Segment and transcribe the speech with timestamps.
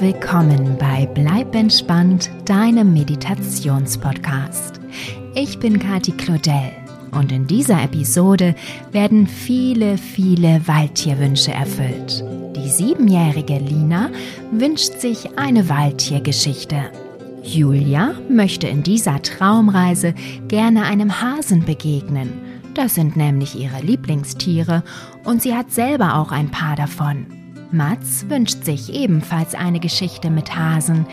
[0.00, 4.78] willkommen bei Bleib entspannt, deinem Meditationspodcast.
[5.34, 6.70] Ich bin Kati Claudel
[7.10, 8.54] und in dieser Episode
[8.92, 12.22] werden viele, viele Waldtierwünsche erfüllt.
[12.54, 14.10] Die siebenjährige Lina
[14.52, 16.92] wünscht sich eine Waldtiergeschichte.
[17.42, 20.14] Julia möchte in dieser Traumreise
[20.46, 22.32] gerne einem Hasen begegnen.
[22.74, 24.84] Das sind nämlich ihre Lieblingstiere
[25.24, 27.37] und sie hat selber auch ein paar davon.
[27.70, 31.06] Mats wünscht sich ebenfalls eine Geschichte mit Hasen,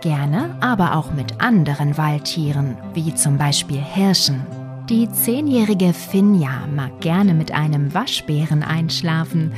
[0.00, 4.44] gerne aber auch mit anderen Waldtieren, wie zum Beispiel Hirschen.
[4.88, 9.52] Die zehnjährige Finja mag gerne mit einem Waschbären einschlafen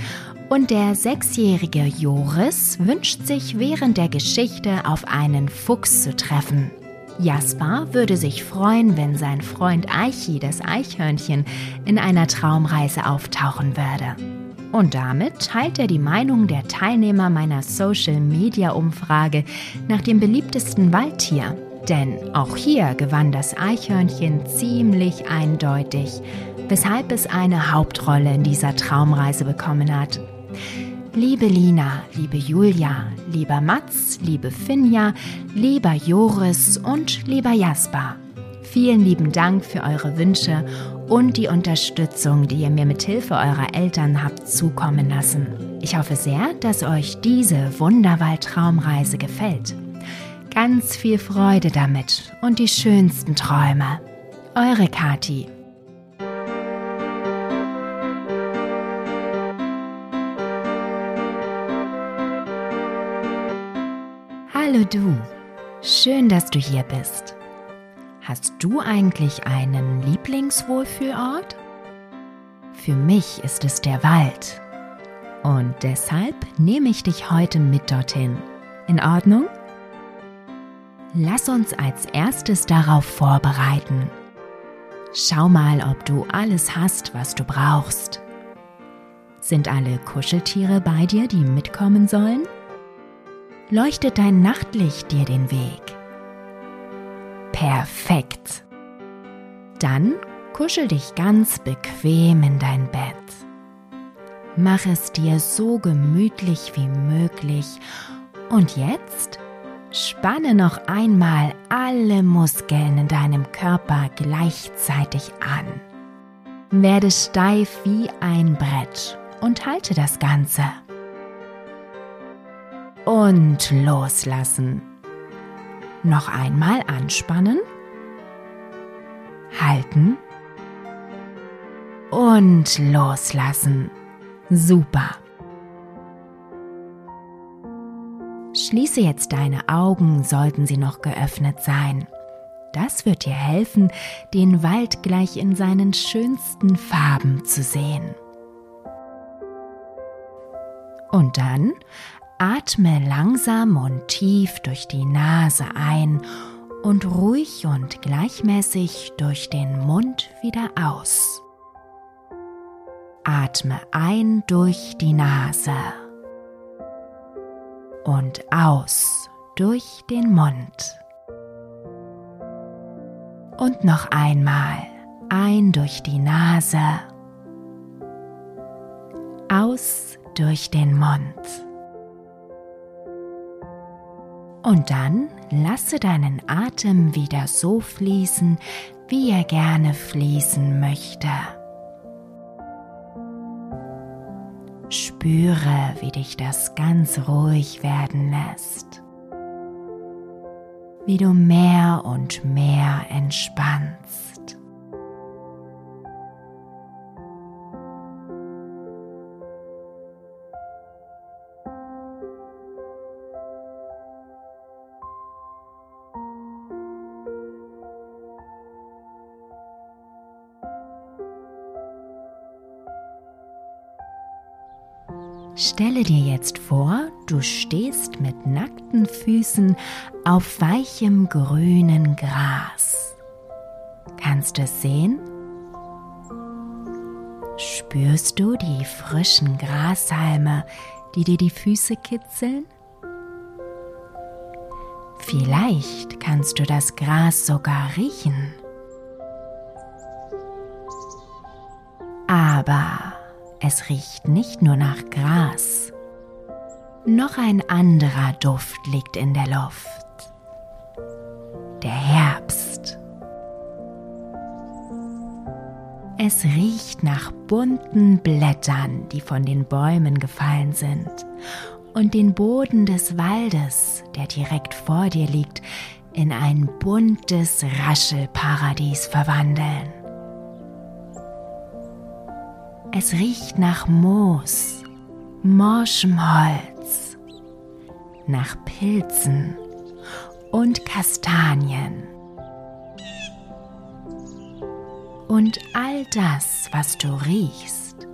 [0.51, 6.71] und der sechsjährige Joris wünscht sich während der Geschichte auf einen Fuchs zu treffen.
[7.19, 11.47] Jasper würde sich freuen, wenn sein Freund Eichi, das Eichhörnchen,
[11.87, 14.42] in einer Traumreise auftauchen würde.
[14.73, 19.45] Und damit teilt er die Meinung der Teilnehmer meiner Social-Media-Umfrage
[19.87, 21.57] nach dem beliebtesten Waldtier.
[21.91, 26.23] Denn auch hier gewann das Eichhörnchen ziemlich eindeutig,
[26.69, 30.19] weshalb es eine Hauptrolle in dieser Traumreise bekommen hat.
[31.15, 35.13] Liebe Lina, liebe Julia, lieber Mats, liebe Finja,
[35.55, 38.17] lieber Joris und lieber Jasper.
[38.63, 40.65] Vielen lieben Dank für eure Wünsche
[41.13, 45.47] und die Unterstützung, die ihr mir mit Hilfe eurer Eltern habt zukommen lassen.
[45.83, 49.75] Ich hoffe sehr, dass euch diese Wunderwald-Traumreise gefällt.
[50.55, 54.01] Ganz viel Freude damit und die schönsten Träume.
[54.55, 55.49] Eure Kati.
[64.55, 65.15] Hallo du,
[65.83, 67.37] schön, dass du hier bist.
[68.25, 71.57] Hast du eigentlich einen Lieblingswohlfühlort?
[72.73, 74.61] Für mich ist es der Wald.
[75.43, 78.37] Und deshalb nehme ich dich heute mit dorthin.
[78.87, 79.49] In Ordnung?
[81.15, 84.09] Lass uns als erstes darauf vorbereiten.
[85.13, 88.23] Schau mal, ob du alles hast, was du brauchst.
[89.41, 92.45] Sind alle Kuscheltiere bei dir, die mitkommen sollen?
[93.69, 96.02] Leuchtet dein Nachtlicht dir den Weg?
[97.53, 98.65] Perfekt.
[99.79, 100.15] Dann
[100.53, 103.15] kuschel dich ganz bequem in dein Bett.
[104.57, 107.67] Mach es dir so gemütlich wie möglich
[108.51, 109.39] und jetzt
[109.91, 115.81] spanne noch einmal alle Muskeln in deinem Körper gleichzeitig an.
[116.71, 120.65] Werde steif wie ein Brett und halte das Ganze.
[123.05, 124.92] Und loslassen.
[126.05, 127.61] Noch einmal anspannen.
[129.61, 130.17] Halten.
[132.11, 133.91] Und loslassen.
[134.51, 135.17] Super.
[138.55, 142.07] Schließe jetzt deine Augen, sollten sie noch geöffnet sein.
[142.73, 143.91] Das wird dir helfen,
[144.35, 148.15] den Wald gleich in seinen schönsten Farben zu sehen.
[151.11, 151.73] Und dann
[152.45, 156.21] Atme langsam und tief durch die Nase ein
[156.83, 161.41] und ruhig und gleichmäßig durch den Mund wieder aus.
[163.23, 165.71] Atme ein durch die Nase
[168.03, 170.99] und aus durch den Mund.
[173.57, 174.79] Und noch einmal
[175.29, 176.81] ein durch die Nase,
[179.49, 181.71] aus durch den Mund.
[184.63, 188.59] Und dann lasse deinen Atem wieder so fließen,
[189.09, 191.29] wie er gerne fließen möchte.
[194.89, 199.03] Spüre, wie dich das ganz ruhig werden lässt,
[201.07, 204.32] wie du mehr und mehr entspannst.
[225.65, 229.77] Stelle dir jetzt vor, du stehst mit nackten Füßen
[230.25, 233.17] auf weichem grünen Gras.
[234.21, 235.21] Kannst du es sehen?
[237.59, 240.67] Spürst du die frischen Grashalme,
[241.15, 242.67] die dir die Füße kitzeln?
[245.19, 248.53] Vielleicht kannst du das Gras sogar riechen.
[252.27, 253.12] Aber
[253.65, 255.93] es riecht nicht nur nach Gras.
[257.07, 260.07] Noch ein anderer Duft liegt in der Luft.
[261.83, 262.99] Der Herbst.
[266.19, 271.11] Es riecht nach bunten Blättern, die von den Bäumen gefallen sind,
[271.95, 275.63] und den Boden des Waldes, der direkt vor dir liegt,
[276.13, 280.02] in ein buntes Raschelparadies verwandeln.
[282.95, 284.83] Es riecht nach Moos,
[285.43, 287.17] morschem Holz,
[288.27, 289.57] nach Pilzen
[290.51, 292.07] und Kastanien.
[295.27, 298.07] Und all das, was du riechst,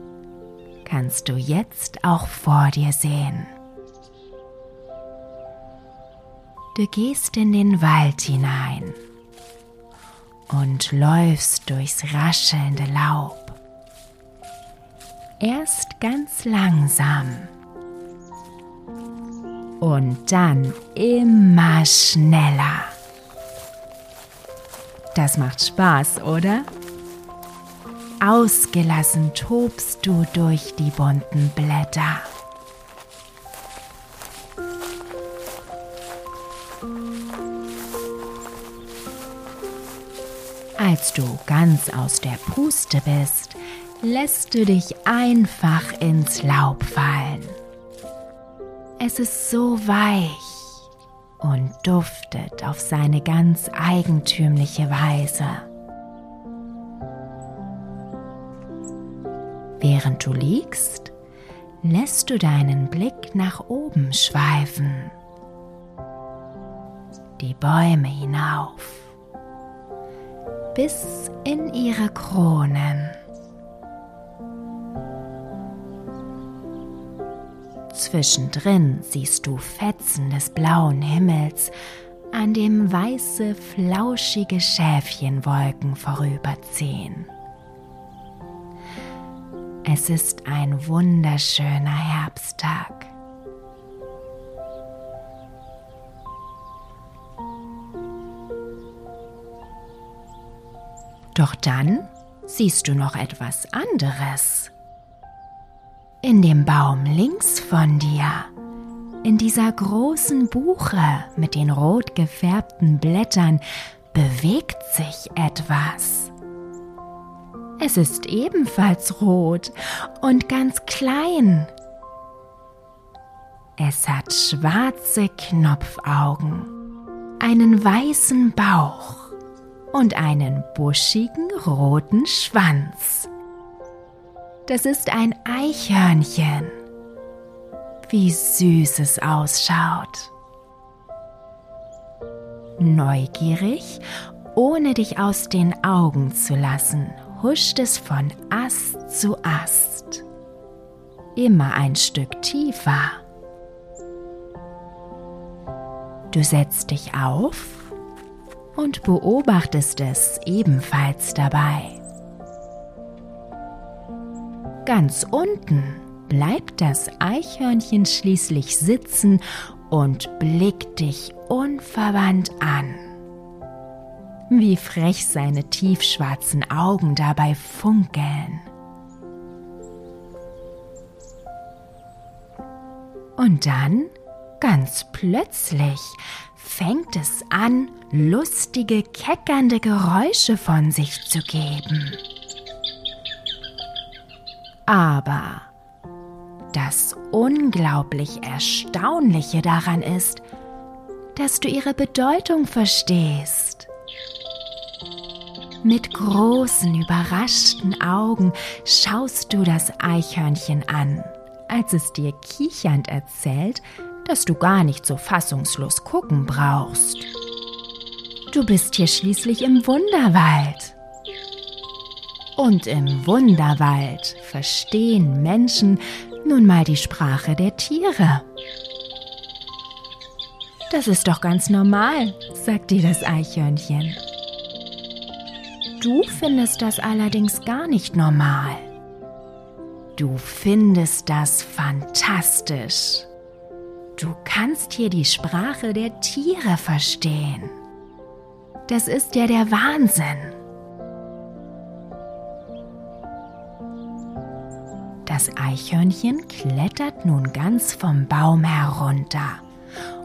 [0.85, 3.49] kannst du jetzt auch vor dir sehen.
[6.77, 8.95] Du gehst in den Wald hinein
[10.51, 13.49] und läufst durchs raschelnde Laub.
[15.41, 17.29] Erst ganz langsam
[19.79, 22.83] und dann immer schneller.
[25.15, 26.65] Das macht Spaß, oder?
[28.21, 32.21] Ausgelassen tobst du durch die bunten Blätter.
[40.79, 43.48] Als du ganz aus der Puste bist,
[44.03, 47.43] lässt du dich einfach ins Laub fallen.
[49.01, 50.29] Es ist so weich
[51.39, 55.45] und duftet auf seine ganz eigentümliche Weise.
[59.81, 61.13] Während du liegst,
[61.83, 65.11] lässt du deinen Blick nach oben schweifen,
[67.41, 68.83] die Bäume hinauf,
[70.75, 73.18] bis in ihre Kronen.
[77.99, 81.73] Zwischendrin siehst du Fetzen des blauen Himmels,
[82.33, 87.27] an dem weiße, flauschige Schäfchenwolken vorüberziehen.
[89.85, 93.07] Es ist ein wunderschöner Herbsttag.
[101.35, 102.09] Doch dann
[102.47, 104.71] siehst du noch etwas anderes.
[106.21, 108.25] In dem Baum links von dir,
[109.23, 113.61] in dieser großen Buche mit den rot gefärbten Blättern,
[114.15, 116.33] bewegt sich etwas.
[117.79, 119.71] Es ist ebenfalls rot
[120.21, 121.69] und ganz klein.
[123.77, 126.67] Es hat schwarze Knopfaugen,
[127.39, 129.31] einen weißen Bauch
[129.93, 133.29] und einen buschigen roten Schwanz.
[134.69, 136.71] Das ist ein Eichhörnchen.
[138.11, 140.31] Wie süß es ausschaut.
[142.79, 143.99] Neugierig,
[144.57, 147.11] ohne dich aus den Augen zu lassen,
[147.43, 150.23] huscht es von Ast zu Ast.
[151.35, 153.13] Immer ein Stück tiefer.
[156.31, 157.65] Du setzt dich auf
[158.77, 161.99] und beobachtest es ebenfalls dabei.
[164.89, 165.85] Ganz unten
[166.31, 169.43] bleibt das Eichhörnchen schließlich sitzen
[169.91, 172.95] und blickt dich unverwandt an
[174.51, 178.61] wie frech seine tiefschwarzen Augen dabei funkeln.
[183.37, 184.07] Und dann,
[184.59, 186.01] ganz plötzlich,
[186.57, 192.11] fängt es an, lustige, keckernde Geräusche von sich zu geben.
[194.89, 195.61] Aber
[196.73, 200.41] das unglaublich Erstaunliche daran ist,
[201.35, 203.87] dass du ihre Bedeutung verstehst.
[205.85, 208.55] Mit großen, überraschten Augen
[208.87, 211.23] schaust du das Eichhörnchen an,
[211.69, 213.83] als es dir kichernd erzählt,
[214.25, 217.19] dass du gar nicht so fassungslos gucken brauchst.
[218.53, 220.98] Du bist hier schließlich im Wunderwald.
[222.59, 226.01] Und im Wunderwald verstehen Menschen
[226.45, 228.43] nun mal die Sprache der Tiere.
[230.91, 234.13] Das ist doch ganz normal, sagt dir das Eichhörnchen.
[236.03, 238.77] Du findest das allerdings gar nicht normal.
[240.17, 243.21] Du findest das fantastisch.
[244.17, 247.71] Du kannst hier die Sprache der Tiere verstehen.
[248.89, 250.58] Das ist ja der Wahnsinn.
[255.39, 259.61] Das Eichhörnchen klettert nun ganz vom Baum herunter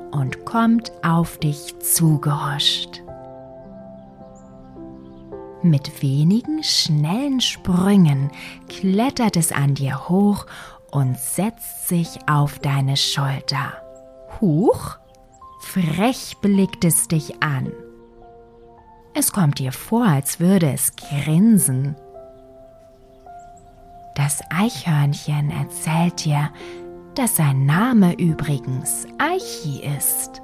[0.10, 3.04] und kommt auf dich zugehuscht.
[5.62, 8.32] Mit wenigen schnellen Sprüngen
[8.70, 10.48] klettert es an dir hoch
[10.90, 13.74] und setzt sich auf deine Schulter.
[14.42, 14.98] Huch!
[15.60, 17.72] Frech blickt es dich an.
[19.14, 21.98] Es kommt dir vor, als würde es grinsen.
[24.24, 26.50] Das Eichhörnchen erzählt dir,
[27.14, 30.40] dass sein Name übrigens Eichi ist.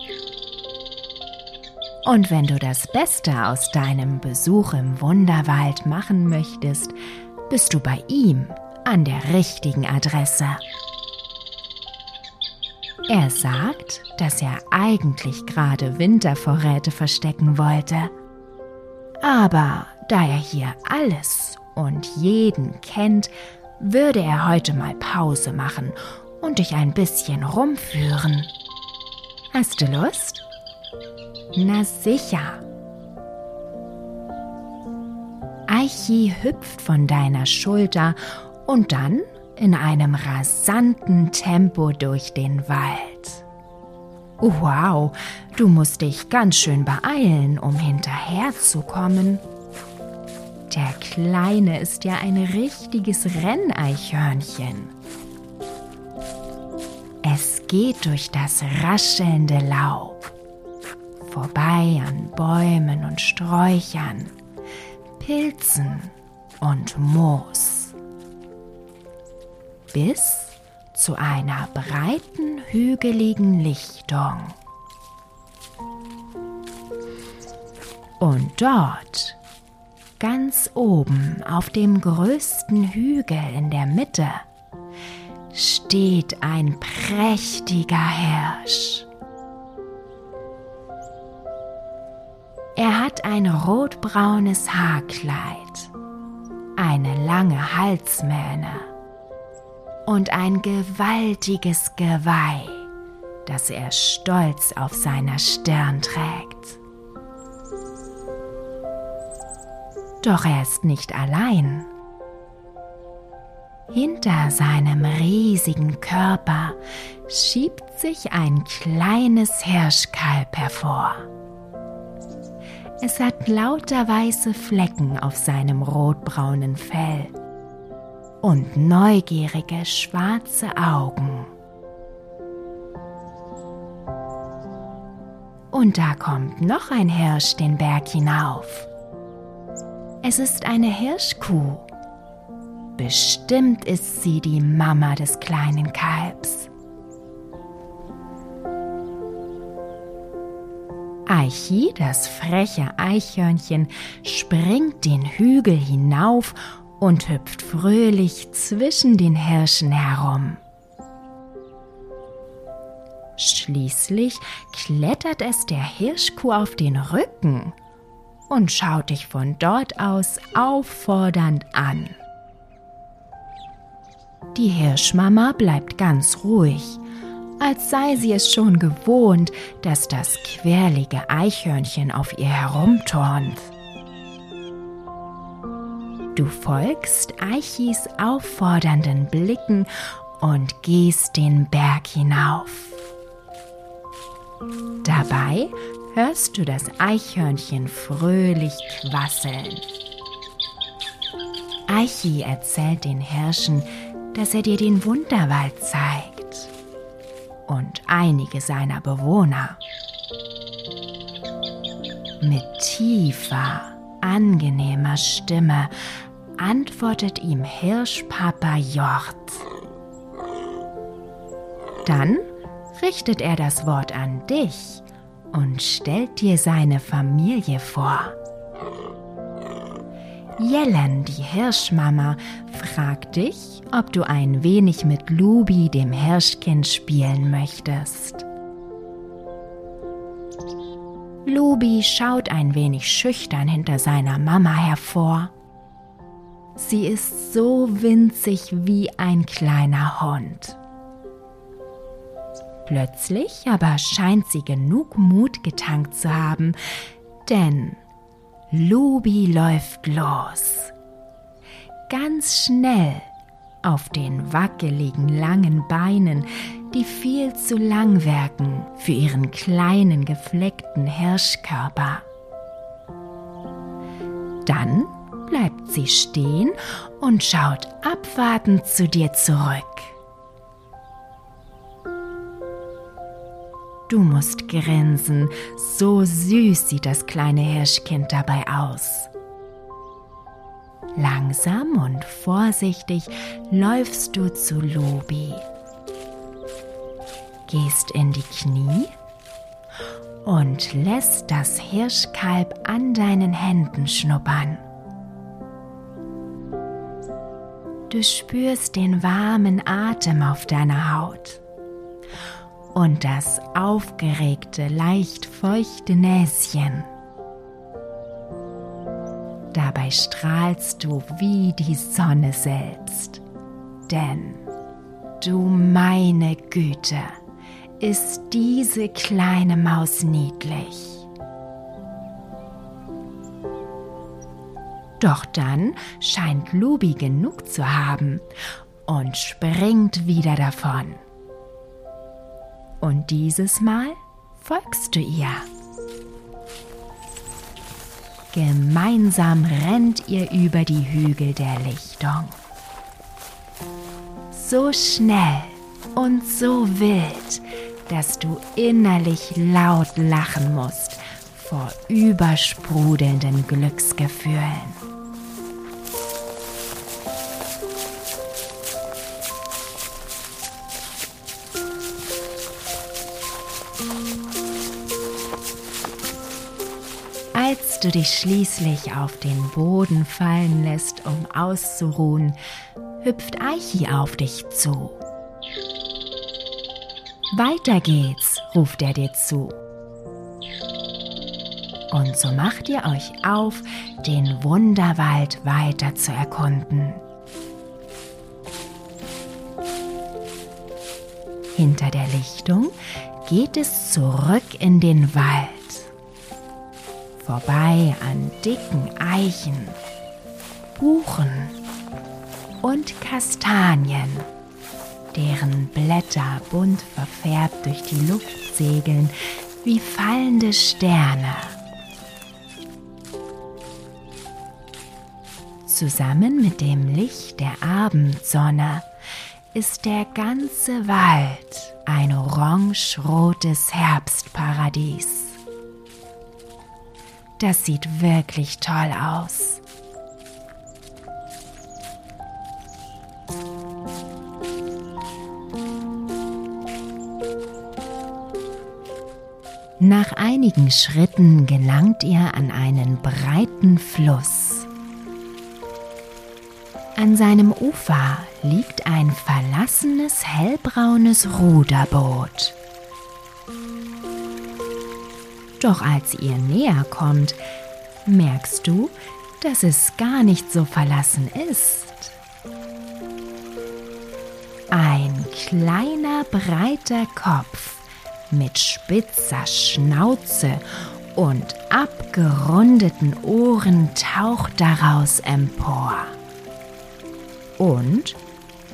[2.04, 6.92] Und wenn du das Beste aus deinem Besuch im Wunderwald machen möchtest,
[7.50, 8.48] bist du bei ihm
[8.84, 10.48] an der richtigen Adresse.
[13.08, 18.10] Er sagt, dass er eigentlich gerade Wintervorräte verstecken wollte.
[19.22, 23.30] Aber da er hier alles und jeden kennt,
[23.80, 25.92] würde er heute mal Pause machen
[26.42, 28.46] und dich ein bisschen rumführen.
[29.54, 30.44] Hast du Lust?
[31.56, 32.60] Na sicher.
[35.68, 38.16] Eichi hüpft von deiner Schulter
[38.68, 39.22] und dann
[39.56, 43.46] in einem rasanten Tempo durch den Wald.
[44.40, 45.12] Wow,
[45.58, 49.38] du musst dich ganz schön beeilen, um hinterherzukommen.
[50.76, 54.90] Der Kleine ist ja ein richtiges Renneichhörnchen.
[57.24, 60.32] Es geht durch das raschelnde Laub,
[61.32, 64.30] vorbei an Bäumen und Sträuchern,
[65.20, 66.02] Pilzen
[66.60, 67.96] und Moos,
[69.92, 70.22] bis
[70.94, 74.38] zu einer breiten, hügeligen Lichtung.
[78.20, 79.39] Und dort,
[80.20, 84.28] ganz oben auf dem größten Hügel in der Mitte,
[85.54, 89.06] steht ein prächtiger Hirsch.
[92.76, 95.90] Er hat ein rotbraunes Haarkleid,
[96.78, 98.72] eine lange Halsmähne
[100.06, 102.68] und ein gewaltiges Geweih,
[103.46, 106.79] das er stolz auf seiner Stirn trägt.
[110.24, 111.86] Doch er ist nicht allein.
[113.92, 116.74] Hinter seinem riesigen Körper
[117.28, 121.16] schiebt sich ein kleines Hirschkalb hervor.
[123.02, 127.28] Es hat lauter weiße Flecken auf seinem rotbraunen Fell
[128.42, 131.46] und neugierige schwarze Augen.
[135.72, 138.89] Und da kommt noch ein Hirsch den Berg hinauf.
[140.22, 141.78] Es ist eine Hirschkuh
[143.00, 146.70] Bestimmt ist sie die Mama des kleinen Kalbs.
[151.26, 153.88] Eichi, das freche Eichhörnchen,
[154.24, 156.54] springt den Hügel hinauf
[157.00, 160.58] und hüpft fröhlich zwischen den Hirschen herum.
[163.38, 164.36] Schließlich
[164.74, 167.72] klettert es der Hirschkuh auf den Rücken
[168.50, 172.10] und schaut dich von dort aus auffordernd an.
[174.58, 176.84] Die Hirschmama bleibt ganz ruhig,
[177.60, 179.52] als sei sie es schon gewohnt,
[179.84, 183.58] dass das quirlige Eichhörnchen auf ihr herumturnt.
[186.36, 189.86] Du folgst Eichis auffordernden Blicken
[190.40, 192.72] und gehst den Berg hinauf.
[195.04, 195.70] Dabei
[196.20, 199.80] hörst du das Eichhörnchen fröhlich quasseln.
[201.88, 203.82] Eichi erzählt den Hirschen,
[204.34, 206.68] dass er dir den Wunderwald zeigt
[207.68, 209.78] und einige seiner Bewohner.
[212.42, 213.82] Mit tiefer,
[214.20, 215.90] angenehmer Stimme
[216.58, 219.54] antwortet ihm Hirschpapa Jort.
[222.06, 222.40] Dann
[223.02, 225.02] richtet er das Wort an dich
[225.54, 228.20] und stellt dir seine Familie vor.
[230.60, 232.36] Jellen, die Hirschmama,
[232.74, 238.46] fragt dich, ob du ein wenig mit Lubi, dem Hirschkind, spielen möchtest.
[241.46, 245.50] Lubi schaut ein wenig schüchtern hinter seiner Mama hervor.
[246.76, 250.79] Sie ist so winzig wie ein kleiner Hund.
[252.90, 256.74] Plötzlich aber scheint sie genug Mut getankt zu haben,
[257.48, 257.96] denn
[258.72, 260.92] Lubi läuft los.
[262.10, 263.22] Ganz schnell
[263.84, 266.48] auf den wackeligen langen Beinen,
[266.96, 272.24] die viel zu lang wirken für ihren kleinen gefleckten Hirschkörper.
[274.66, 275.06] Dann
[275.46, 276.72] bleibt sie stehen
[277.22, 279.86] und schaut abwartend zu dir zurück.
[284.10, 289.30] Du musst grinsen, so süß sieht das kleine Hirschkind dabei aus.
[291.16, 293.24] Langsam und vorsichtig
[293.70, 295.54] läufst du zu Lobi,
[297.68, 299.06] gehst in die Knie
[300.44, 304.80] und lässt das Hirschkalb an deinen Händen schnuppern.
[308.10, 311.62] Du spürst den warmen Atem auf deiner Haut
[313.00, 317.06] und das aufgeregte, leicht feuchte Näschen.
[319.72, 323.42] Dabei strahlst du wie die Sonne selbst.
[324.12, 324.54] Denn,
[325.42, 327.22] du meine Güte,
[328.02, 331.26] ist diese kleine Maus niedlich.
[335.22, 338.42] Doch dann scheint Lubi genug zu haben
[339.06, 341.16] und springt wieder davon.
[343.00, 344.10] Und dieses Mal
[344.62, 345.48] folgst du ihr.
[348.54, 352.46] Gemeinsam rennt ihr über die Hügel der Lichtung.
[354.52, 355.64] So schnell
[356.16, 357.62] und so wild,
[358.10, 361.20] dass du innerlich laut lachen musst
[361.70, 364.99] vor übersprudelnden Glücksgefühlen.
[378.02, 382.56] Du dich schließlich auf den Boden fallen lässt, um auszuruhen,
[383.24, 385.12] hüpft Eichi auf dich zu.
[387.58, 389.68] Weiter geht's, ruft er dir zu.
[392.12, 393.82] Und so macht ihr euch auf,
[394.26, 397.14] den Wunderwald weiter zu erkunden.
[401.76, 402.92] Hinter der Lichtung
[403.50, 405.70] geht es zurück in den Wald
[407.50, 409.88] vorbei an dicken Eichen,
[411.00, 411.50] Buchen
[412.84, 414.30] und Kastanien,
[415.36, 419.32] deren Blätter bunt verfärbt durch die Luft segeln
[419.84, 421.56] wie fallende Sterne.
[425.88, 429.02] Zusammen mit dem Licht der Abendsonne
[429.74, 435.49] ist der ganze Wald ein orange-rotes Herbstparadies.
[437.60, 439.82] Das sieht wirklich toll aus.
[450.00, 454.88] Nach einigen Schritten gelangt ihr an einen breiten Fluss.
[457.18, 462.74] An seinem Ufer liegt ein verlassenes hellbraunes Ruderboot.
[465.80, 467.56] Doch als ihr näher kommt,
[468.26, 469.10] merkst du,
[469.62, 472.06] dass es gar nicht so verlassen ist.
[474.90, 477.96] Ein kleiner breiter Kopf
[478.52, 480.80] mit spitzer Schnauze
[481.36, 486.16] und abgerundeten Ohren taucht daraus empor.
[487.78, 488.36] Und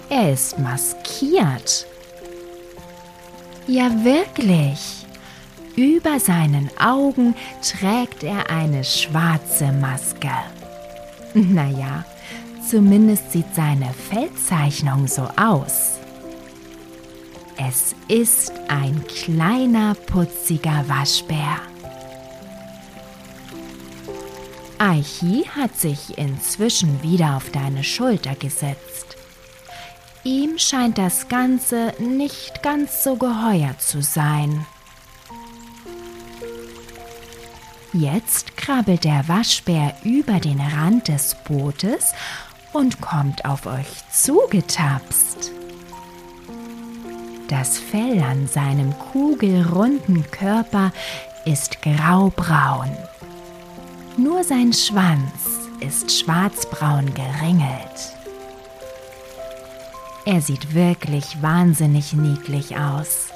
[0.10, 1.88] er ist maskiert.
[3.68, 5.05] Ja wirklich.
[5.76, 10.32] Über seinen Augen trägt er eine schwarze Maske.
[11.34, 12.06] Naja,
[12.66, 16.00] zumindest sieht seine Feldzeichnung so aus.
[17.58, 21.60] Es ist ein kleiner, putziger Waschbär.
[24.78, 29.18] Aichi hat sich inzwischen wieder auf deine Schulter gesetzt.
[30.24, 34.66] Ihm scheint das Ganze nicht ganz so geheuer zu sein.
[37.98, 42.12] Jetzt krabbelt der Waschbär über den Rand des Bootes
[42.74, 45.52] und kommt auf euch zugetapst.
[47.48, 50.92] Das Fell an seinem kugelrunden Körper
[51.46, 52.92] ist graubraun.
[54.18, 58.14] Nur sein Schwanz ist schwarzbraun geringelt.
[60.26, 63.30] Er sieht wirklich wahnsinnig niedlich aus.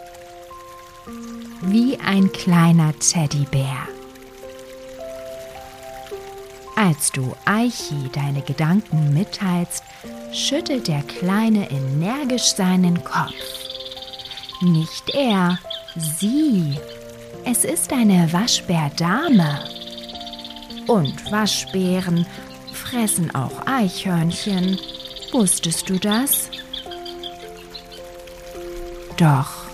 [1.62, 3.88] Wie ein kleiner Teddybär.
[6.82, 9.84] Als du Aichi deine Gedanken mitteilst,
[10.32, 13.34] schüttelt der Kleine energisch seinen Kopf.
[14.62, 15.60] Nicht er,
[15.98, 16.80] sie.
[17.44, 19.60] Es ist eine Waschbärdame.
[20.88, 22.26] Und Waschbären
[22.72, 24.80] fressen auch Eichhörnchen.
[25.34, 26.50] Wusstest du das?
[29.18, 29.65] Doch,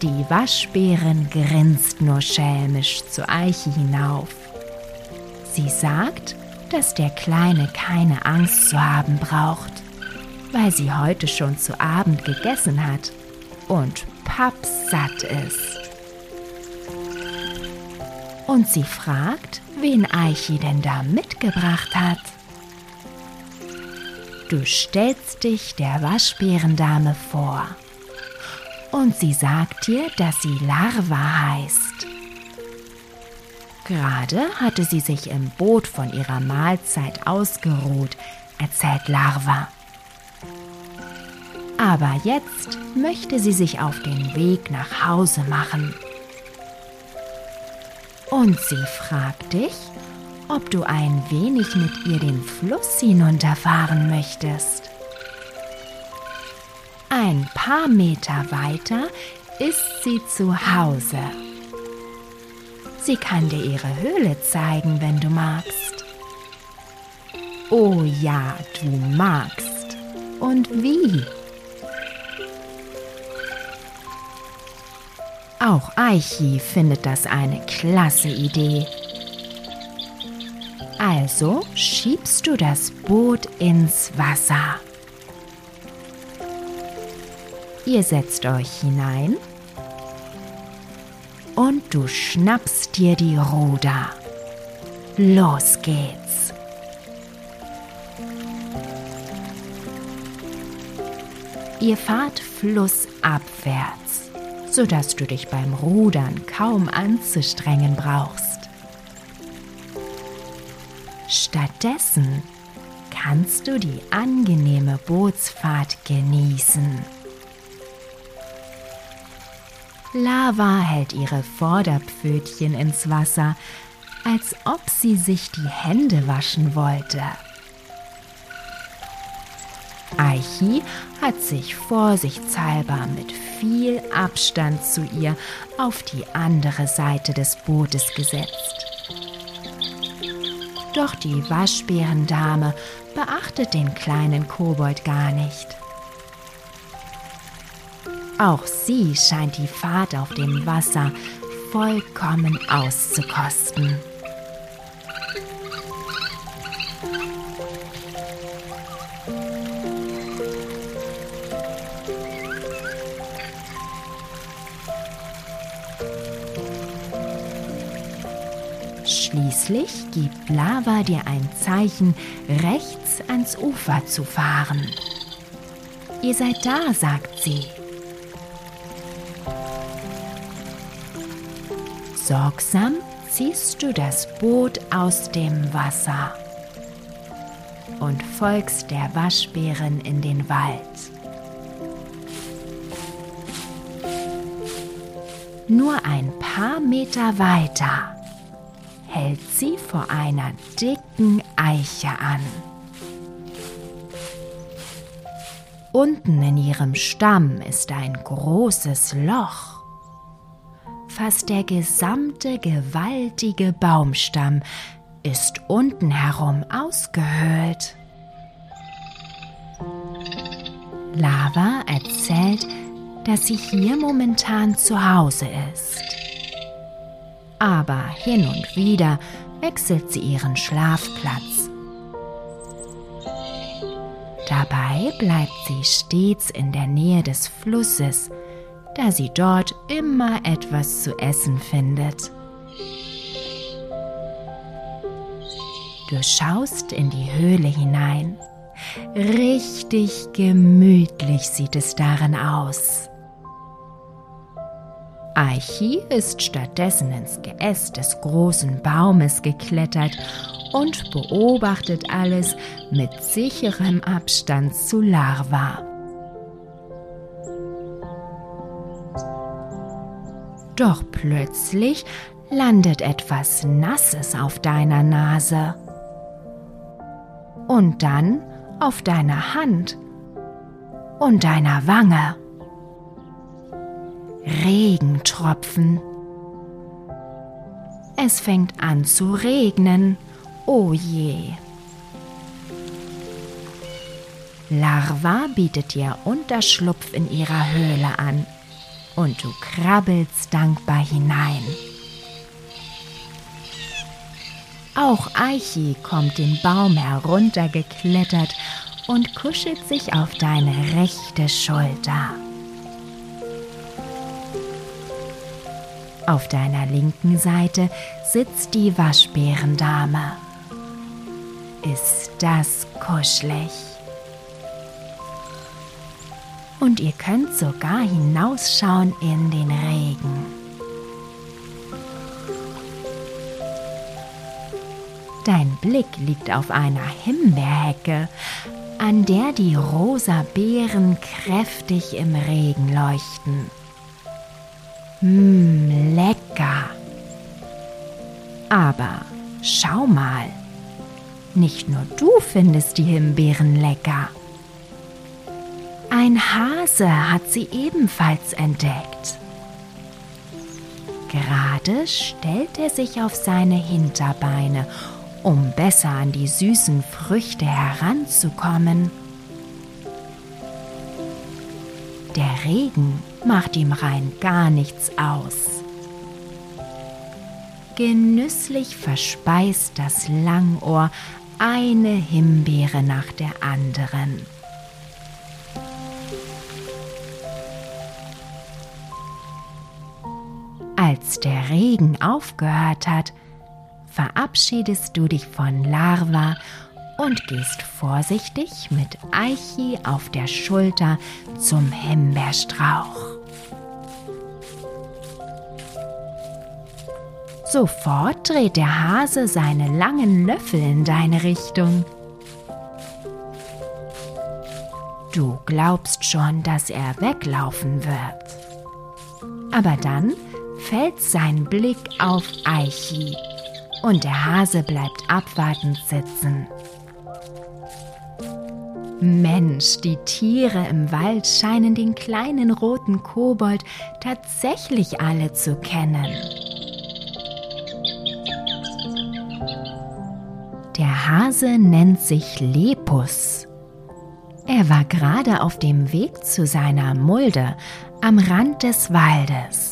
[0.00, 4.28] die Waschbärin grinst nur schelmisch zu Eiche hinauf.
[5.54, 6.36] Sie sagt,
[6.72, 9.72] dass der Kleine keine Angst zu haben braucht,
[10.52, 13.12] weil sie heute schon zu Abend gegessen hat
[13.68, 15.78] und pappsatt ist.
[18.46, 22.20] Und sie fragt, wen Eichi denn da mitgebracht hat.
[24.48, 27.66] Du stellst dich der Waschbärendame vor
[28.90, 32.11] und sie sagt dir, dass sie Larva heißt.
[33.84, 38.16] Gerade hatte sie sich im Boot von ihrer Mahlzeit ausgeruht,
[38.58, 39.68] erzählt Larva.
[41.78, 45.94] Aber jetzt möchte sie sich auf den Weg nach Hause machen.
[48.30, 49.74] Und sie fragt dich,
[50.48, 54.90] ob du ein wenig mit ihr den Fluss hinunterfahren möchtest.
[57.08, 59.08] Ein paar Meter weiter
[59.58, 61.18] ist sie zu Hause.
[63.04, 66.04] Sie kann dir ihre Höhle zeigen, wenn du magst.
[67.68, 69.96] Oh ja, du magst.
[70.38, 71.24] Und wie?
[75.58, 78.86] Auch Aichi findet das eine klasse Idee.
[80.98, 84.76] Also schiebst du das Boot ins Wasser.
[87.84, 89.36] Ihr setzt euch hinein
[91.92, 94.08] du schnappst dir die Ruder.
[95.18, 96.54] Los geht's.
[101.80, 104.30] Ihr fahrt flussabwärts,
[104.70, 108.70] sodass du dich beim Rudern kaum anzustrengen brauchst.
[111.28, 112.42] Stattdessen
[113.10, 117.21] kannst du die angenehme Bootsfahrt genießen.
[120.14, 123.56] Lava hält ihre Vorderpfötchen ins Wasser,
[124.24, 127.22] als ob sie sich die Hände waschen wollte.
[130.18, 130.82] Aichi
[131.22, 135.34] hat sich vorsichtshalber mit viel Abstand zu ihr
[135.78, 138.86] auf die andere Seite des Bootes gesetzt.
[140.94, 142.74] Doch die Waschbärendame
[143.14, 145.68] beachtet den kleinen Kobold gar nicht.
[148.38, 151.12] Auch sie scheint die Fahrt auf dem Wasser
[151.70, 153.98] vollkommen auszukosten.
[169.04, 172.14] Schließlich gibt Lava dir ein Zeichen,
[172.62, 174.86] rechts ans Ufer zu fahren.
[176.22, 177.64] Ihr seid da, sagt sie.
[182.32, 182.94] Sorgsam
[183.28, 186.34] ziehst du das Boot aus dem Wasser
[188.00, 190.80] und folgst der Waschbärin in den Wald.
[195.68, 198.16] Nur ein paar Meter weiter
[199.08, 202.40] hält sie vor einer dicken Eiche an.
[205.92, 209.71] Unten in ihrem Stamm ist ein großes Loch.
[211.24, 214.60] Fast der gesamte gewaltige Baumstamm
[215.22, 217.94] ist unten herum ausgehöhlt.
[221.14, 222.66] Lava erzählt,
[223.22, 226.02] dass sie hier momentan zu Hause ist.
[227.60, 229.20] Aber hin und wieder
[229.60, 231.70] wechselt sie ihren Schlafplatz.
[234.48, 238.28] Dabei bleibt sie stets in der Nähe des Flusses,
[238.96, 242.30] da sie dort immer etwas zu essen findet.
[246.10, 248.38] Du schaust in die Höhle hinein.
[249.16, 253.08] Richtig gemütlich sieht es darin aus.
[255.34, 260.12] Aichi ist stattdessen ins Geäst des großen Baumes geklettert
[260.74, 262.54] und beobachtet alles
[262.90, 265.91] mit sicherem Abstand zu Larva.
[270.76, 272.04] Doch plötzlich
[272.50, 275.74] landet etwas Nasses auf deiner Nase.
[277.68, 278.42] und dann
[278.80, 279.96] auf deiner Hand
[281.18, 282.36] und deiner Wange.
[284.64, 286.00] Regentropfen.
[288.16, 290.16] Es fängt an zu regnen.
[290.66, 291.52] Oh je.
[294.68, 298.46] Larva bietet dir Unterschlupf in ihrer Höhle an
[299.16, 301.62] und du krabbelst dankbar hinein.
[304.94, 308.54] Auch Eichi kommt den Baum heruntergeklettert
[309.06, 312.30] und kuschelt sich auf deine rechte Schulter.
[316.26, 317.90] Auf deiner linken Seite
[318.32, 320.32] sitzt die Waschbärendame.
[321.82, 323.91] Ist das kuschelig?
[326.82, 330.46] Und ihr könnt sogar hinausschauen in den Regen.
[335.44, 338.28] Dein Blick liegt auf einer Himbeerhecke,
[338.98, 343.70] an der die rosa Beeren kräftig im Regen leuchten.
[345.20, 346.90] Mmm, lecker.
[348.70, 349.24] Aber
[349.62, 350.46] schau mal,
[351.54, 354.30] nicht nur du findest die Himbeeren lecker.
[356.14, 359.38] Ein Hase hat sie ebenfalls entdeckt.
[361.30, 364.86] Gerade stellt er sich auf seine Hinterbeine,
[365.42, 369.10] um besser an die süßen Früchte heranzukommen.
[372.36, 375.82] Der Regen macht ihm rein gar nichts aus.
[377.96, 381.10] Genüsslich verspeist das Langohr
[381.58, 384.51] eine Himbeere nach der anderen.
[391.12, 393.34] Als der Regen aufgehört hat,
[394.06, 396.56] verabschiedest du dich von Larva
[397.18, 401.18] und gehst vorsichtig mit Eichi auf der Schulter
[401.58, 403.36] zum Himbeerstrauch.
[407.70, 412.06] Sofort dreht der Hase seine langen Löffel in deine Richtung.
[415.34, 418.42] Du glaubst schon, dass er weglaufen wird.
[419.72, 420.32] Aber dann
[420.88, 423.36] fällt sein Blick auf Eichi
[424.02, 426.66] und der Hase bleibt abwartend sitzen.
[429.20, 433.84] Mensch, die Tiere im Wald scheinen den kleinen roten Kobold
[434.20, 436.26] tatsächlich alle zu kennen.
[440.98, 443.68] Der Hase nennt sich Lepus.
[444.66, 447.76] Er war gerade auf dem Weg zu seiner Mulde
[448.20, 449.91] am Rand des Waldes,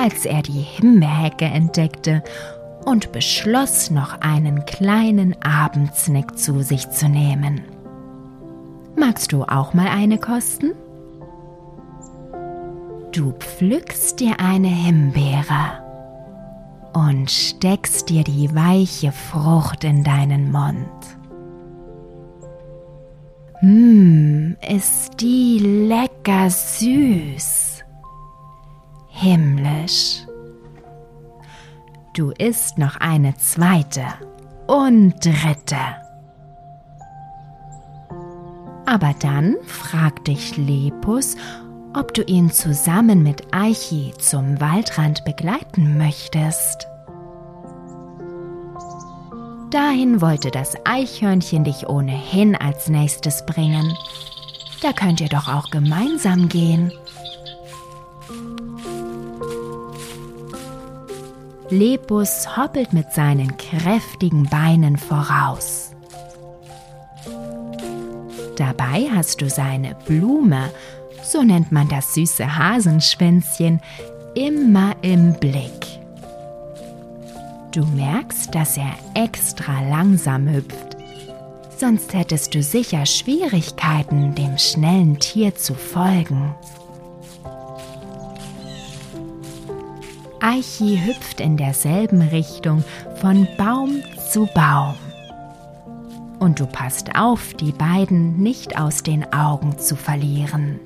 [0.00, 2.22] als er die Himbeerhecke entdeckte
[2.86, 7.60] und beschloss, noch einen kleinen Abendsnick zu sich zu nehmen.
[8.96, 10.72] Magst du auch mal eine kosten?
[13.12, 15.82] Du pflückst dir eine Himbeere
[16.94, 20.88] und steckst dir die weiche Frucht in deinen Mund.
[23.60, 27.69] Mmm, ist die lecker süß.
[29.20, 30.24] Himmlisch.
[32.14, 34.04] Du isst noch eine zweite
[34.66, 35.76] und dritte.
[38.86, 41.36] Aber dann fragt dich Lepus,
[41.94, 46.88] ob du ihn zusammen mit Eichi zum Waldrand begleiten möchtest.
[49.70, 53.94] Dahin wollte das Eichhörnchen dich ohnehin als nächstes bringen.
[54.80, 56.90] Da könnt ihr doch auch gemeinsam gehen.
[61.70, 65.92] Lepus hoppelt mit seinen kräftigen Beinen voraus.
[68.56, 70.70] Dabei hast du seine Blume,
[71.22, 73.80] so nennt man das süße Hasenschwänzchen,
[74.34, 75.86] immer im Blick.
[77.70, 80.96] Du merkst, dass er extra langsam hüpft,
[81.78, 86.52] sonst hättest du sicher Schwierigkeiten, dem schnellen Tier zu folgen.
[90.40, 92.82] Eichi hüpft in derselben Richtung
[93.16, 94.94] von Baum zu Baum
[96.38, 100.80] und du passt auf, die beiden nicht aus den Augen zu verlieren,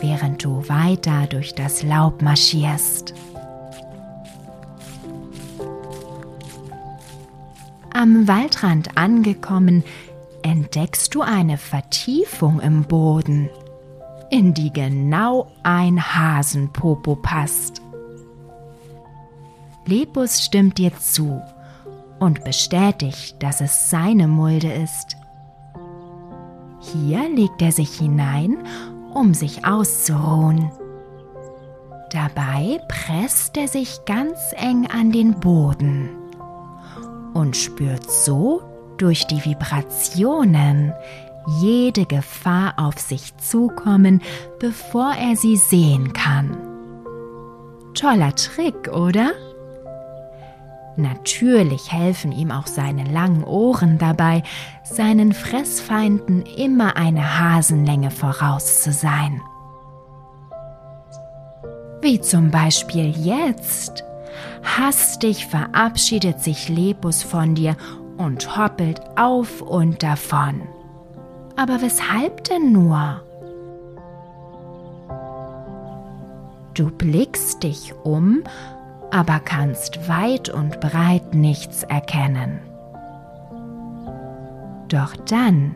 [0.00, 3.14] während du weiter durch das Laub marschierst.
[7.94, 9.82] Am Waldrand angekommen,
[10.42, 13.48] entdeckst du eine Vertiefung im Boden,
[14.30, 17.80] in die genau ein Hasenpopo passt.
[19.86, 21.40] Lepus stimmt dir zu
[22.18, 25.16] und bestätigt, dass es seine Mulde ist.
[26.80, 28.58] Hier legt er sich hinein,
[29.14, 30.70] um sich auszuruhen.
[32.10, 36.10] Dabei presst er sich ganz eng an den Boden
[37.34, 38.62] und spürt so
[38.98, 40.92] durch die Vibrationen
[41.60, 44.22] jede Gefahr auf sich zukommen,
[44.58, 46.56] bevor er sie sehen kann.
[47.94, 49.32] Toller Trick, oder?
[50.96, 54.42] Natürlich helfen ihm auch seine langen Ohren dabei,
[54.82, 59.42] seinen Fressfeinden immer eine Hasenlänge voraus zu sein.
[62.00, 64.04] Wie zum Beispiel jetzt.
[64.62, 67.76] Hastig verabschiedet sich Lepus von dir
[68.16, 70.62] und hoppelt auf und davon.
[71.56, 73.22] Aber weshalb denn nur?
[76.74, 78.42] Du blickst dich um,
[79.16, 82.60] aber kannst weit und breit nichts erkennen.
[84.88, 85.74] Doch dann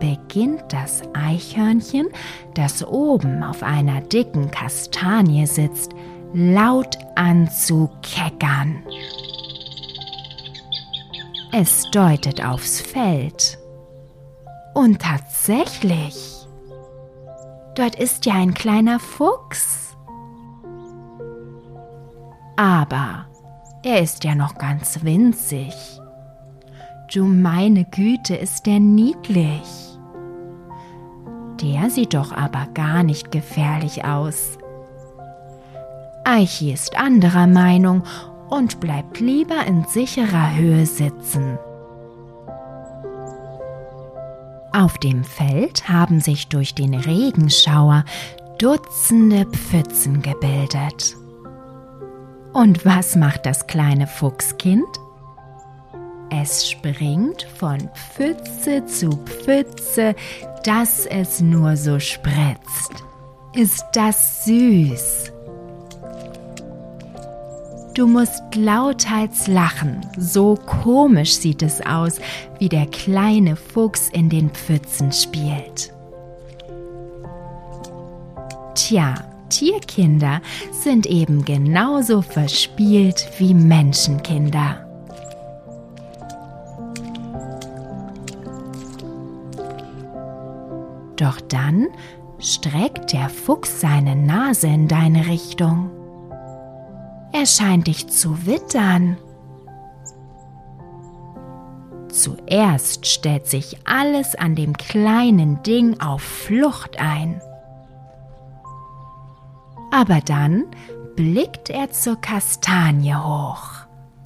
[0.00, 2.08] beginnt das Eichhörnchen,
[2.54, 5.92] das oben auf einer dicken Kastanie sitzt,
[6.32, 8.82] laut an zu keckern.
[11.52, 13.56] Es deutet aufs Feld.
[14.74, 16.44] Und tatsächlich,
[17.76, 19.93] dort ist ja ein kleiner Fuchs.
[22.56, 23.26] Aber
[23.82, 25.74] er ist ja noch ganz winzig.
[27.12, 29.98] Du meine Güte, ist der niedlich.
[31.60, 34.58] Der sieht doch aber gar nicht gefährlich aus.
[36.24, 38.02] Eichi ist anderer Meinung
[38.48, 41.58] und bleibt lieber in sicherer Höhe sitzen.
[44.72, 48.04] Auf dem Feld haben sich durch den Regenschauer
[48.58, 51.16] Dutzende Pfützen gebildet.
[52.54, 54.86] Und was macht das kleine Fuchskind?
[56.30, 60.14] Es springt von Pfütze zu Pfütze,
[60.62, 62.92] dass es nur so spritzt.
[63.54, 65.32] Ist das süß?
[67.94, 72.20] Du musst lauthals lachen, so komisch sieht es aus,
[72.60, 75.92] wie der kleine Fuchs in den Pfützen spielt.
[78.74, 79.14] Tja,
[79.48, 80.40] Tierkinder
[80.72, 84.84] sind eben genauso verspielt wie Menschenkinder.
[91.16, 91.86] Doch dann
[92.38, 95.90] streckt der Fuchs seine Nase in deine Richtung.
[97.32, 99.16] Er scheint dich zu wittern.
[102.08, 107.40] Zuerst stellt sich alles an dem kleinen Ding auf Flucht ein.
[109.94, 110.64] Aber dann
[111.14, 113.62] blickt er zur Kastanie hoch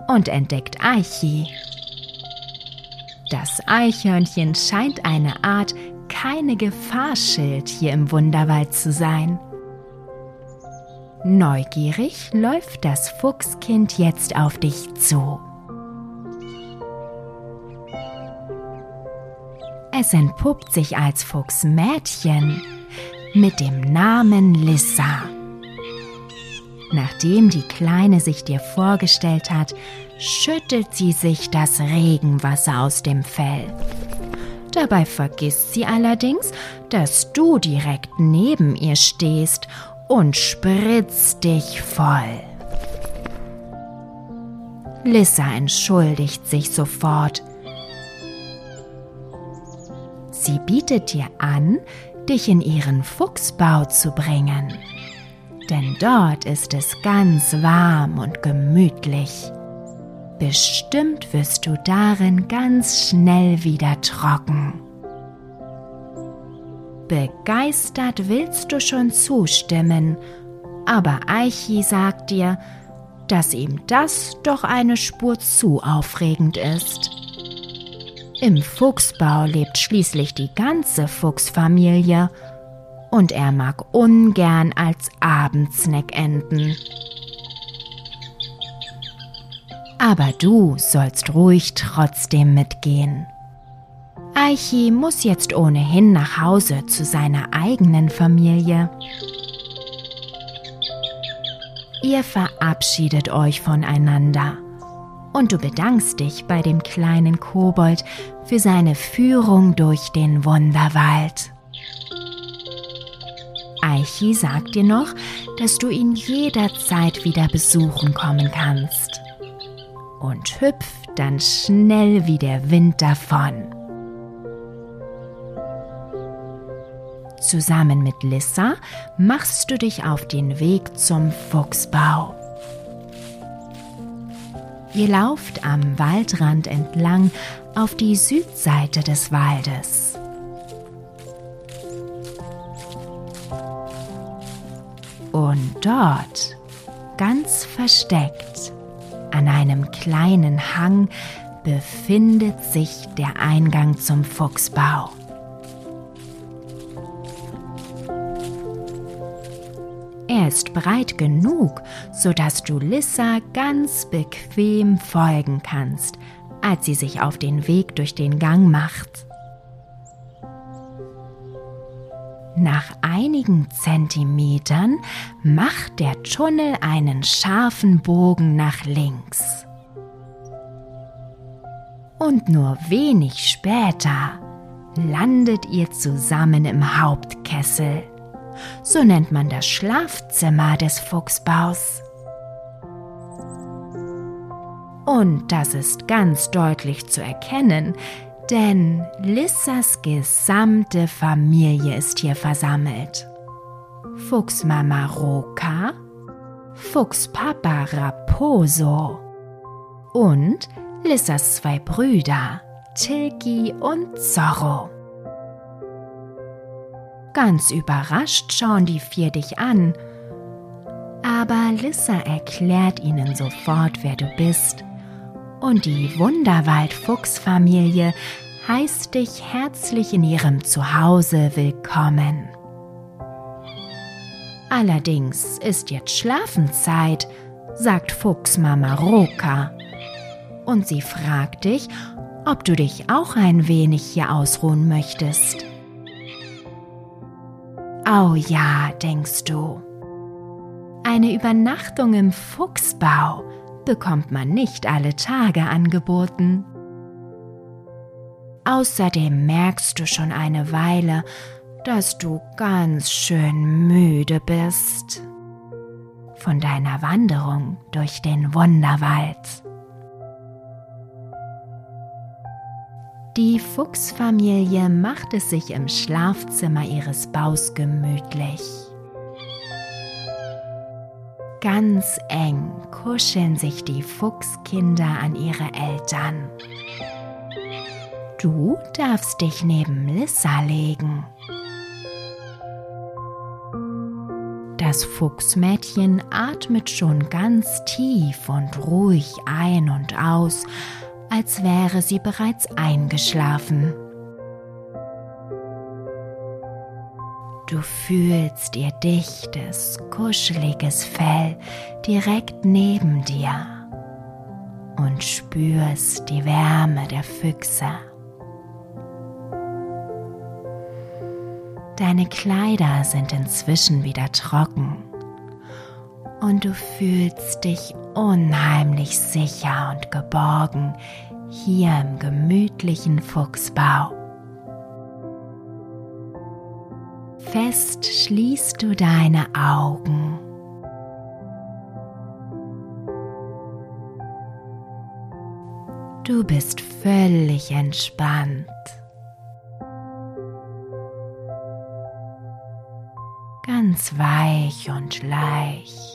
[0.09, 1.47] und entdeckt Eichi.
[3.31, 5.75] Das Eichhörnchen scheint eine Art
[6.09, 9.39] keine Gefahrschild hier im Wunderwald zu sein.
[11.23, 15.39] Neugierig läuft das Fuchskind jetzt auf dich zu.
[19.93, 22.63] Es entpuppt sich als Fuchsmädchen
[23.35, 25.38] mit dem Namen Lissa.
[26.93, 29.75] Nachdem die Kleine sich dir vorgestellt hat,
[30.19, 33.67] schüttelt sie sich das Regenwasser aus dem Fell.
[34.73, 36.51] Dabei vergisst sie allerdings,
[36.89, 39.69] dass du direkt neben ihr stehst
[40.09, 42.41] und spritzt dich voll.
[45.05, 47.43] Lissa entschuldigt sich sofort.
[50.31, 51.79] Sie bietet dir an,
[52.29, 54.79] dich in ihren Fuchsbau zu bringen
[55.71, 59.51] denn dort ist es ganz warm und gemütlich.
[60.39, 64.81] Bestimmt wirst du darin ganz schnell wieder trocken.
[67.09, 70.17] Begeistert willst du schon zustimmen,
[70.87, 72.59] aber Eichi sagt dir,
[73.29, 77.11] dass ihm das doch eine Spur zu aufregend ist.
[78.41, 82.31] Im Fuchsbau lebt schließlich die ganze Fuchsfamilie
[83.11, 86.77] und er mag ungern als Abendsnack enden.
[89.99, 93.27] Aber du sollst ruhig trotzdem mitgehen.
[94.35, 98.89] Aichi muss jetzt ohnehin nach Hause zu seiner eigenen Familie.
[102.03, 104.57] Ihr verabschiedet euch voneinander
[105.33, 108.05] und du bedankst dich bei dem kleinen Kobold
[108.45, 111.53] für seine Führung durch den Wunderwald.
[113.99, 115.15] Eichi sagt dir noch,
[115.59, 119.21] dass du ihn jederzeit wieder besuchen kommen kannst
[120.21, 123.75] und hüpft dann schnell wie der Wind davon.
[127.41, 128.75] Zusammen mit Lissa
[129.17, 132.35] machst du dich auf den Weg zum Fuchsbau.
[134.95, 137.31] Ihr lauft am Waldrand entlang
[137.75, 140.19] auf die Südseite des Waldes.
[145.33, 146.57] Und dort,
[147.17, 148.73] ganz versteckt,
[149.31, 151.09] an einem kleinen Hang,
[151.65, 155.11] befindet sich der Eingang zum Fuchsbau.
[160.29, 166.19] Er ist breit genug, sodass du Lissa ganz bequem folgen kannst,
[166.63, 169.28] als sie sich auf den Weg durch den Gang macht.
[172.61, 174.99] Nach einigen Zentimetern
[175.45, 179.65] macht der Tunnel einen scharfen Bogen nach links.
[182.19, 184.41] Und nur wenig später
[184.97, 188.03] landet ihr zusammen im Hauptkessel.
[188.83, 192.03] So nennt man das Schlafzimmer des Fuchsbaus.
[195.07, 197.95] Und das ist ganz deutlich zu erkennen,
[198.51, 203.27] denn Lissas gesamte Familie ist hier versammelt.
[204.29, 205.93] Fuchsmama Roka,
[206.75, 209.19] Fuchspapa Raposo
[210.13, 210.69] und
[211.05, 212.61] Lissas zwei Brüder,
[212.95, 214.91] Tilki und Zorro.
[217.35, 219.93] Ganz überrascht schauen die vier dich an.
[221.23, 224.85] Aber Lissa erklärt ihnen sofort, wer du bist.
[225.61, 228.15] Und die Wunderwald-Fuchsfamilie
[228.69, 232.49] heißt dich herzlich in ihrem Zuhause willkommen.
[234.71, 237.27] Allerdings ist jetzt Schlafenszeit,
[237.75, 239.73] sagt Fuchsmama Roka.
[240.65, 241.89] Und sie fragt dich,
[242.45, 245.65] ob du dich auch ein wenig hier ausruhen möchtest.
[248.07, 249.83] Oh ja, denkst du.
[251.05, 253.48] Eine Übernachtung im Fuchsbau
[253.89, 256.63] bekommt man nicht alle Tage angeboten.
[258.67, 261.25] Außerdem merkst du schon eine Weile,
[261.85, 265.23] dass du ganz schön müde bist
[266.35, 269.65] von deiner Wanderung durch den Wunderwald.
[273.39, 278.61] Die Fuchsfamilie macht es sich im Schlafzimmer ihres Baus gemütlich.
[281.61, 286.49] Ganz eng kuscheln sich die Fuchskinder an ihre Eltern.
[288.41, 291.27] Du darfst dich neben Lissa legen.
[294.77, 300.65] Das Fuchsmädchen atmet schon ganz tief und ruhig ein und aus
[301.31, 303.93] als wäre sie bereits eingeschlafen.
[307.69, 311.55] Du fühlst ihr dichtes, kuscheliges Fell
[312.07, 313.51] direkt neben dir
[314.97, 317.91] und spürst die Wärme der Füchse.
[321.97, 325.05] Deine Kleider sind inzwischen wieder trocken
[326.41, 330.95] und du fühlst dich unheimlich sicher und geborgen
[331.51, 334.18] hier im gemütlichen Fuchsbau.
[337.59, 340.39] Fest schließt du deine Augen.
[346.23, 348.69] Du bist völlig entspannt.
[353.67, 356.07] Ganz weich und leicht.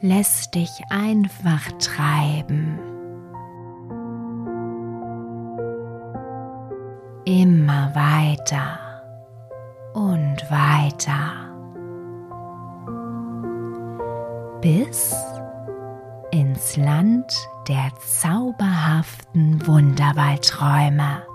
[0.00, 2.87] lässt dich einfach treiben.
[7.28, 9.02] Immer weiter
[9.92, 11.34] und weiter.
[14.62, 15.14] Bis
[16.30, 17.30] ins Land
[17.68, 21.27] der zauberhaften Wunderwaldträume.